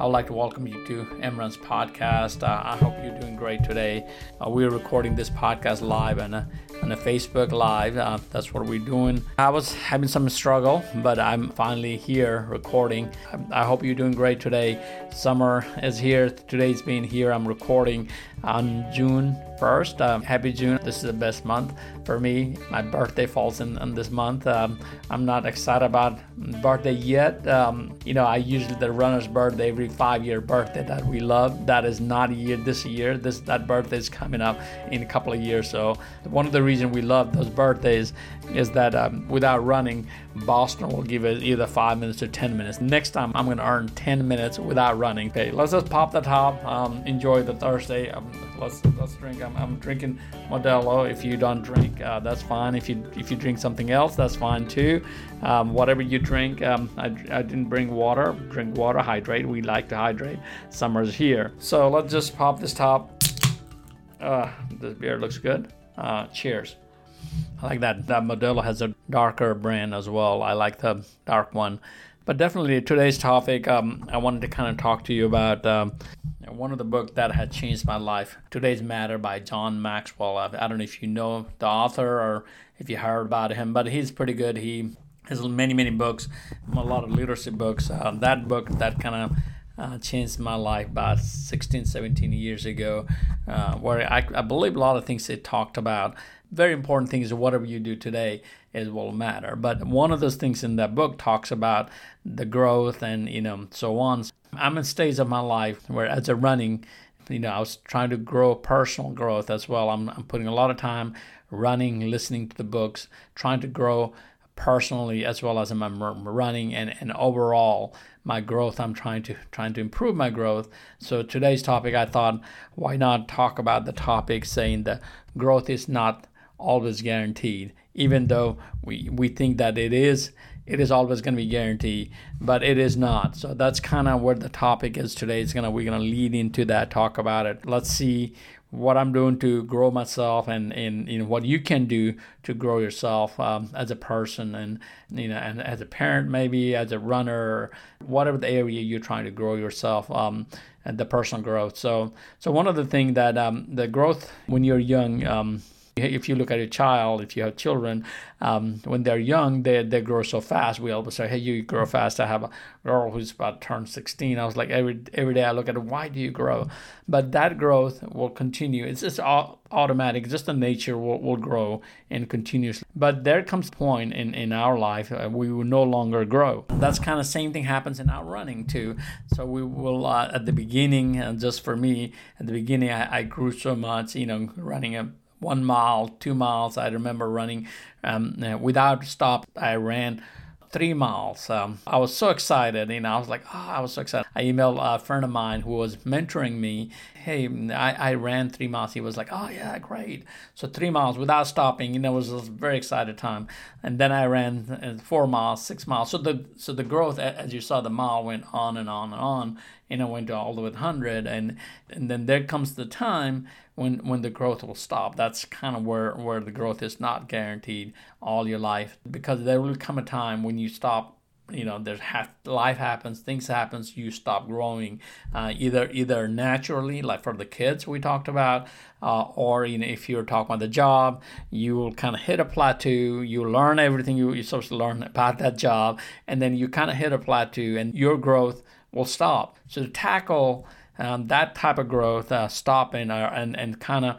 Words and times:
I 0.00 0.04
would 0.04 0.12
like 0.12 0.28
to 0.28 0.32
welcome 0.32 0.66
you 0.66 0.82
to 0.86 1.04
MRuns 1.20 1.58
podcast. 1.58 2.42
Uh, 2.42 2.62
I 2.64 2.74
hope 2.78 2.94
you're 3.04 3.20
doing 3.20 3.36
great 3.36 3.62
today. 3.62 4.08
Uh, 4.40 4.48
we're 4.48 4.70
recording 4.70 5.14
this 5.14 5.28
podcast 5.28 5.82
live 5.82 6.18
on 6.18 6.32
a, 6.32 6.48
on 6.82 6.92
a 6.92 6.96
Facebook 6.96 7.52
Live. 7.52 7.98
Uh, 7.98 8.16
that's 8.30 8.54
what 8.54 8.64
we're 8.64 8.78
doing. 8.78 9.22
I 9.36 9.50
was 9.50 9.74
having 9.74 10.08
some 10.08 10.26
struggle, 10.30 10.82
but 11.02 11.18
I'm 11.18 11.50
finally 11.50 11.98
here 11.98 12.46
recording. 12.48 13.10
I, 13.30 13.60
I 13.60 13.64
hope 13.66 13.84
you're 13.84 13.94
doing 13.94 14.12
great 14.12 14.40
today. 14.40 14.82
Summer 15.12 15.66
is 15.82 15.98
here. 15.98 16.30
Today's 16.30 16.80
being 16.80 17.04
here. 17.04 17.30
I'm 17.30 17.46
recording 17.46 18.08
on 18.42 18.90
June 18.94 19.36
1st. 19.60 20.00
Um, 20.00 20.22
happy 20.22 20.52
June. 20.52 20.78
This 20.82 20.96
is 20.96 21.02
the 21.02 21.12
best 21.12 21.44
month 21.44 21.74
for 22.04 22.18
me. 22.18 22.56
My 22.70 22.82
birthday 22.82 23.26
falls 23.26 23.60
in, 23.60 23.78
in 23.78 23.94
this 23.94 24.10
month. 24.10 24.46
Um, 24.46 24.78
I'm 25.10 25.24
not 25.24 25.44
excited 25.44 25.84
about 25.84 26.18
birthday 26.62 26.92
yet. 26.92 27.46
Um, 27.46 27.96
you 28.04 28.14
know, 28.14 28.24
I 28.24 28.36
usually 28.36 28.74
the 28.76 28.90
runner's 28.90 29.26
birthday 29.26 29.68
every 29.68 29.88
five 29.88 30.24
year 30.24 30.40
birthday 30.40 30.82
that 30.84 31.04
we 31.04 31.20
love. 31.20 31.66
That 31.66 31.84
is 31.84 32.00
not 32.00 32.30
a 32.30 32.34
year 32.34 32.56
this 32.56 32.84
year. 32.84 33.18
This 33.18 33.40
that 33.40 33.66
birthday 33.66 33.98
is 33.98 34.08
coming 34.08 34.40
up 34.40 34.58
in 34.90 35.02
a 35.02 35.06
couple 35.06 35.32
of 35.32 35.40
years. 35.40 35.70
So 35.70 35.98
one 36.24 36.46
of 36.46 36.52
the 36.52 36.62
reasons 36.62 36.94
we 36.94 37.02
love 37.02 37.32
those 37.32 37.48
birthdays 37.48 38.12
is 38.54 38.70
that 38.70 38.94
um, 38.94 39.28
without 39.28 39.64
running, 39.64 40.06
Boston 40.46 40.88
will 40.88 41.02
give 41.02 41.24
us 41.24 41.42
either 41.42 41.66
five 41.66 41.98
minutes 41.98 42.22
or 42.22 42.28
ten 42.28 42.56
minutes. 42.56 42.80
Next 42.80 43.10
time 43.10 43.32
I'm 43.34 43.44
going 43.44 43.58
to 43.58 43.66
earn 43.66 43.88
ten 43.90 44.26
minutes 44.26 44.58
without 44.58 44.98
running. 44.98 45.30
Okay, 45.30 45.50
let's 45.50 45.72
just 45.72 45.90
pop 45.90 46.12
the 46.12 46.20
top. 46.20 46.64
Um, 46.64 47.02
enjoy 47.06 47.42
the 47.42 47.54
Thursday. 47.54 48.12
Let's 48.60 48.84
let's 48.98 49.14
drink. 49.14 49.42
I'm, 49.42 49.56
I'm, 49.56 49.76
drinking 49.76 50.18
Modelo. 50.50 51.10
If 51.10 51.24
you 51.24 51.38
don't 51.38 51.62
drink, 51.62 52.00
uh, 52.02 52.20
that's 52.20 52.42
fine. 52.42 52.74
If 52.74 52.90
you 52.90 53.02
if 53.16 53.30
you 53.30 53.36
drink 53.36 53.58
something 53.58 53.90
else, 53.90 54.16
that's 54.16 54.36
fine 54.36 54.68
too. 54.68 55.02
Um, 55.40 55.72
whatever 55.72 56.02
you 56.02 56.18
drink, 56.18 56.60
um, 56.60 56.90
I, 56.98 57.06
I 57.06 57.42
didn't 57.42 57.70
bring 57.70 57.90
water. 57.90 58.36
Drink 58.50 58.76
water, 58.76 58.98
hydrate. 58.98 59.48
We 59.48 59.62
like 59.62 59.88
to 59.88 59.96
hydrate. 59.96 60.38
Summer's 60.68 61.14
here, 61.14 61.52
so 61.58 61.88
let's 61.88 62.12
just 62.12 62.36
pop 62.36 62.60
this 62.60 62.74
top. 62.74 63.24
Uh, 64.20 64.50
this 64.78 64.92
beer 64.92 65.18
looks 65.18 65.38
good. 65.38 65.72
Uh, 65.96 66.26
cheers. 66.26 66.76
I 67.62 67.66
like 67.66 67.80
that. 67.80 68.06
That 68.08 68.24
Modelo 68.24 68.62
has 68.62 68.82
a 68.82 68.94
darker 69.08 69.54
brand 69.54 69.94
as 69.94 70.08
well. 70.08 70.42
I 70.42 70.52
like 70.52 70.78
the 70.78 71.04
dark 71.24 71.54
one. 71.54 71.80
But 72.26 72.36
definitely 72.36 72.80
today's 72.82 73.16
topic, 73.16 73.66
um, 73.66 74.08
I 74.12 74.18
wanted 74.18 74.42
to 74.42 74.48
kind 74.48 74.68
of 74.68 74.76
talk 74.76 75.04
to 75.04 75.14
you 75.14 75.24
about 75.26 75.64
um, 75.64 75.94
one 76.48 76.70
of 76.70 76.78
the 76.78 76.84
books 76.84 77.12
that 77.14 77.32
had 77.32 77.50
changed 77.50 77.86
my 77.86 77.96
life. 77.96 78.36
Today 78.50 78.78
Matters 78.80 79.20
by 79.20 79.40
John 79.40 79.80
Maxwell. 79.80 80.36
I, 80.36 80.50
I 80.58 80.68
don't 80.68 80.78
know 80.78 80.84
if 80.84 81.00
you 81.00 81.08
know 81.08 81.46
the 81.58 81.66
author 81.66 82.20
or 82.20 82.44
if 82.78 82.90
you 82.90 82.98
heard 82.98 83.22
about 83.26 83.52
him, 83.52 83.72
but 83.72 83.86
he's 83.86 84.10
pretty 84.10 84.34
good. 84.34 84.58
He 84.58 84.90
has 85.28 85.42
many, 85.42 85.72
many 85.72 85.90
books, 85.90 86.28
a 86.76 86.80
lot 86.80 87.04
of 87.04 87.10
leadership 87.10 87.54
books. 87.54 87.90
Uh, 87.90 88.12
that 88.20 88.46
book 88.46 88.68
that 88.68 89.00
kind 89.00 89.14
of 89.14 89.36
uh, 89.78 89.98
changed 89.98 90.38
my 90.38 90.54
life 90.54 90.88
about 90.88 91.20
16, 91.20 91.86
17 91.86 92.32
years 92.32 92.66
ago, 92.66 93.06
uh, 93.48 93.76
where 93.76 94.12
I, 94.12 94.26
I, 94.34 94.42
believe 94.42 94.76
a 94.76 94.78
lot 94.78 94.96
of 94.96 95.06
things 95.06 95.30
it 95.30 95.42
talked 95.42 95.78
about. 95.78 96.16
Very 96.50 96.72
important 96.72 97.10
things, 97.10 97.32
whatever 97.32 97.64
you 97.64 97.78
do 97.78 97.94
today, 97.94 98.42
is 98.72 98.88
will 98.88 99.12
matter. 99.12 99.56
But 99.56 99.86
one 99.86 100.10
of 100.10 100.20
those 100.20 100.36
things 100.36 100.64
in 100.64 100.76
that 100.76 100.94
book 100.94 101.18
talks 101.18 101.50
about 101.50 101.88
the 102.24 102.44
growth 102.44 103.02
and 103.02 103.28
you 103.28 103.40
know 103.40 103.68
so 103.70 103.98
on. 103.98 104.24
I'm 104.52 104.76
in 104.76 104.84
stages 104.84 105.18
of 105.18 105.28
my 105.28 105.40
life 105.40 105.88
where, 105.88 106.06
as 106.06 106.28
a 106.28 106.34
running, 106.34 106.84
you 107.28 107.38
know, 107.38 107.50
I 107.50 107.60
was 107.60 107.76
trying 107.76 108.10
to 108.10 108.16
grow 108.16 108.54
personal 108.54 109.12
growth 109.12 109.50
as 109.50 109.68
well. 109.68 109.90
I'm, 109.90 110.08
I'm 110.10 110.24
putting 110.24 110.48
a 110.48 110.54
lot 110.54 110.70
of 110.70 110.76
time 110.76 111.14
running, 111.50 112.10
listening 112.10 112.48
to 112.48 112.56
the 112.56 112.64
books, 112.64 113.06
trying 113.34 113.60
to 113.60 113.68
grow 113.68 114.12
personally 114.56 115.24
as 115.24 115.42
well 115.42 115.58
as 115.58 115.70
I'm 115.70 116.02
running 116.28 116.74
and, 116.74 116.94
and 117.00 117.12
overall 117.12 117.94
my 118.24 118.40
growth 118.40 118.78
i'm 118.78 118.92
trying 118.92 119.22
to 119.22 119.34
trying 119.50 119.72
to 119.72 119.80
improve 119.80 120.14
my 120.14 120.28
growth 120.28 120.68
so 120.98 121.22
today's 121.22 121.62
topic 121.62 121.94
i 121.94 122.04
thought 122.04 122.40
why 122.74 122.96
not 122.96 123.26
talk 123.26 123.58
about 123.58 123.86
the 123.86 123.92
topic 123.92 124.44
saying 124.44 124.82
that 124.82 125.00
growth 125.38 125.70
is 125.70 125.88
not 125.88 126.26
always 126.60 127.02
guaranteed. 127.02 127.72
Even 127.94 128.28
though 128.28 128.58
we 128.84 129.08
we 129.10 129.28
think 129.28 129.58
that 129.58 129.76
it 129.78 129.92
is 129.92 130.30
it 130.66 130.78
is 130.78 130.90
always 130.92 131.20
going 131.20 131.34
to 131.34 131.42
be 131.42 131.48
guaranteed 131.48 132.12
but 132.40 132.62
it 132.62 132.78
is 132.78 132.96
not. 132.96 133.36
So 133.36 133.54
that's 133.54 133.80
kind 133.80 134.08
of 134.08 134.22
what 134.22 134.40
the 134.40 134.48
topic 134.48 134.96
is 134.96 135.14
today. 135.14 135.42
It's 135.42 135.52
gonna 135.52 135.70
we're 135.70 135.84
gonna 135.84 136.02
lead 136.02 136.34
into 136.34 136.64
that 136.66 136.90
talk 136.90 137.18
about 137.18 137.46
it. 137.46 137.66
Let's 137.66 137.90
see 137.90 138.34
what 138.70 138.96
I'm 138.96 139.12
doing 139.12 139.38
to 139.40 139.64
grow 139.64 139.90
myself 139.90 140.46
and, 140.46 140.72
and 140.72 141.08
you 141.08 141.18
know 141.18 141.24
what 141.24 141.44
you 141.44 141.60
can 141.60 141.86
do 141.86 142.14
to 142.44 142.54
grow 142.54 142.78
yourself 142.78 143.38
um, 143.40 143.68
as 143.74 143.90
a 143.90 143.96
person 143.96 144.54
and 144.54 144.78
you 145.10 145.28
know 145.28 145.36
and 145.36 145.60
as 145.60 145.80
a 145.80 145.86
parent 145.86 146.30
maybe 146.30 146.76
as 146.76 146.92
a 146.92 146.98
runner 146.98 147.72
whatever 148.06 148.38
the 148.38 148.48
area 148.48 148.80
you're 148.80 149.00
trying 149.00 149.24
to 149.24 149.30
grow 149.32 149.56
yourself 149.56 150.08
um, 150.10 150.46
and 150.84 150.96
the 150.96 151.04
personal 151.04 151.42
growth. 151.42 151.76
So 151.76 152.12
so 152.38 152.50
one 152.50 152.66
of 152.66 152.76
the 152.76 152.86
things 152.86 153.14
that 153.14 153.36
um, 153.36 153.66
the 153.68 153.88
growth 153.88 154.32
when 154.46 154.64
you're 154.64 154.78
young 154.78 155.26
um, 155.26 155.62
if 156.00 156.28
you 156.28 156.34
look 156.34 156.50
at 156.50 156.58
a 156.58 156.66
child, 156.66 157.20
if 157.20 157.36
you 157.36 157.42
have 157.44 157.56
children, 157.56 158.04
um, 158.40 158.80
when 158.84 159.02
they're 159.02 159.18
young, 159.18 159.62
they, 159.62 159.82
they 159.82 160.00
grow 160.00 160.22
so 160.22 160.40
fast. 160.40 160.80
We 160.80 160.90
always 160.90 161.14
say, 161.14 161.28
hey, 161.28 161.38
you 161.38 161.62
grow 161.62 161.86
fast. 161.86 162.20
I 162.20 162.26
have 162.26 162.44
a 162.44 162.50
girl 162.84 163.10
who's 163.10 163.30
about 163.32 163.60
turned 163.60 163.88
16. 163.88 164.38
I 164.38 164.44
was 164.44 164.56
like, 164.56 164.70
every 164.70 165.00
every 165.14 165.34
day 165.34 165.44
I 165.44 165.52
look 165.52 165.68
at 165.68 165.74
her, 165.74 165.80
why 165.80 166.08
do 166.08 166.18
you 166.18 166.30
grow? 166.30 166.68
But 167.06 167.32
that 167.32 167.58
growth 167.58 168.02
will 168.02 168.30
continue. 168.30 168.84
It's 168.84 169.00
just 169.00 169.18
automatic. 169.18 170.28
Just 170.28 170.46
the 170.46 170.52
nature 170.52 170.96
will, 170.96 171.20
will 171.20 171.36
grow 171.36 171.82
and 172.08 172.28
continuously. 172.28 172.86
But 172.94 173.24
there 173.24 173.42
comes 173.42 173.68
a 173.68 173.72
point 173.72 174.12
in, 174.12 174.34
in 174.34 174.52
our 174.52 174.78
life 174.78 175.12
uh, 175.12 175.28
we 175.30 175.50
will 175.52 175.64
no 175.64 175.82
longer 175.82 176.24
grow. 176.24 176.64
That's 176.68 176.98
kind 176.98 177.20
of 177.20 177.26
same 177.26 177.52
thing 177.52 177.64
happens 177.64 178.00
in 178.00 178.10
our 178.10 178.24
running 178.24 178.66
too. 178.66 178.96
So 179.34 179.44
we 179.44 179.62
will, 179.62 180.06
uh, 180.06 180.30
at 180.32 180.46
the 180.46 180.52
beginning, 180.52 181.20
uh, 181.20 181.34
just 181.34 181.62
for 181.62 181.76
me, 181.76 182.12
at 182.38 182.46
the 182.46 182.52
beginning, 182.52 182.90
I, 182.90 183.18
I 183.18 183.22
grew 183.22 183.52
so 183.52 183.74
much, 183.74 184.14
you 184.14 184.26
know, 184.26 184.50
running 184.56 184.96
a 184.96 185.10
one 185.40 185.64
mile, 185.64 186.08
two 186.20 186.34
miles. 186.34 186.76
I 186.76 186.88
remember 186.88 187.28
running 187.28 187.66
um, 188.04 188.42
uh, 188.42 188.56
without 188.58 189.04
stop. 189.04 189.46
I 189.56 189.74
ran 189.74 190.22
three 190.70 190.94
miles. 190.94 191.50
Um, 191.50 191.80
I 191.86 191.98
was 191.98 192.16
so 192.16 192.30
excited, 192.30 192.90
know, 193.00 193.10
I 193.10 193.18
was 193.18 193.28
like, 193.28 193.42
oh, 193.52 193.68
I 193.70 193.80
was 193.80 193.92
so 193.92 194.02
excited. 194.02 194.28
I 194.36 194.44
emailed 194.44 194.78
a 194.80 194.98
friend 195.00 195.24
of 195.24 195.30
mine 195.30 195.62
who 195.62 195.72
was 195.72 195.96
mentoring 195.96 196.58
me, 196.58 196.90
hey, 197.14 197.48
I, 197.72 198.10
I 198.10 198.14
ran 198.14 198.50
three 198.50 198.68
miles. 198.68 198.94
He 198.94 199.00
was 199.00 199.16
like, 199.16 199.28
oh, 199.32 199.48
yeah, 199.48 199.76
great. 199.80 200.24
So 200.54 200.68
three 200.68 200.90
miles 200.90 201.18
without 201.18 201.48
stopping, 201.48 201.92
know, 201.98 202.12
it 202.12 202.16
was 202.16 202.30
a 202.30 202.38
very 202.38 202.76
excited 202.76 203.18
time. 203.18 203.48
And 203.82 203.98
then 203.98 204.12
I 204.12 204.26
ran 204.26 204.70
uh, 204.70 205.02
four 205.02 205.26
miles, 205.26 205.64
six 205.64 205.86
miles. 205.88 206.10
So 206.10 206.18
the 206.18 206.44
so 206.56 206.72
the 206.72 206.84
growth, 206.84 207.18
as 207.18 207.52
you 207.52 207.60
saw, 207.60 207.80
the 207.80 207.90
mile 207.90 208.22
went 208.22 208.44
on 208.52 208.76
and 208.76 208.88
on 208.88 209.12
and 209.12 209.20
on, 209.20 209.58
you 209.90 209.96
know, 209.96 210.06
went 210.06 210.28
to 210.28 210.36
all 210.36 210.54
the 210.54 210.62
way 210.62 210.70
to 210.70 210.74
100. 210.74 211.26
And, 211.26 211.56
and 211.90 212.10
then 212.10 212.26
there 212.26 212.44
comes 212.44 212.74
the 212.74 212.86
time 212.86 213.46
when 213.74 213.98
when 214.06 214.22
the 214.22 214.30
growth 214.30 214.62
will 214.62 214.74
stop. 214.74 215.16
That's 215.16 215.44
kind 215.44 215.76
of 215.76 215.84
where 215.84 216.12
where 216.12 216.40
the 216.40 216.50
growth 216.50 216.82
is 216.82 217.00
not 217.00 217.28
guaranteed 217.28 217.92
all 218.22 218.46
your 218.46 218.58
life 218.58 218.98
because 219.10 219.44
there 219.44 219.60
will 219.60 219.76
come 219.76 219.98
a 219.98 220.02
time 220.02 220.42
when 220.42 220.58
you 220.58 220.68
stop 220.68 221.16
you 221.52 221.64
know 221.64 221.78
there's 221.78 222.00
ha- 222.00 222.28
life 222.44 222.76
happens 222.76 223.20
things 223.20 223.46
happens 223.46 223.96
you 223.96 224.10
stop 224.10 224.46
growing 224.46 225.00
uh, 225.34 225.52
either 225.56 225.90
either 225.92 226.28
naturally 226.28 227.02
like 227.02 227.22
for 227.22 227.32
the 227.32 227.44
kids 227.44 227.86
we 227.86 227.98
talked 227.98 228.28
about 228.28 228.66
uh, 229.02 229.22
or 229.34 229.64
you 229.64 229.78
know 229.78 229.86
if 229.86 230.08
you're 230.08 230.22
talking 230.22 230.46
about 230.46 230.60
the 230.60 230.68
job 230.68 231.22
you 231.50 231.74
will 231.74 231.92
kind 231.92 232.14
of 232.14 232.22
hit 232.22 232.38
a 232.38 232.44
plateau 232.44 232.88
you 232.88 233.48
learn 233.48 233.78
everything 233.78 234.16
you, 234.16 234.32
you're 234.32 234.44
supposed 234.44 234.68
to 234.68 234.76
learn 234.76 235.02
about 235.02 235.38
that 235.38 235.56
job 235.56 235.98
and 236.26 236.40
then 236.40 236.54
you 236.54 236.68
kind 236.68 236.90
of 236.90 236.96
hit 236.96 237.12
a 237.12 237.18
plateau 237.18 237.76
and 237.76 237.94
your 237.94 238.16
growth 238.16 238.62
will 238.92 239.04
stop. 239.04 239.56
So 239.68 239.82
to 239.82 239.88
tackle 239.88 240.66
um, 240.98 241.28
that 241.28 241.54
type 241.54 241.78
of 241.78 241.88
growth, 241.88 242.30
uh, 242.30 242.48
stopping 242.48 243.10
uh, 243.10 243.32
and 243.34 243.58
and 243.58 243.80
kind 243.80 244.04
of 244.04 244.16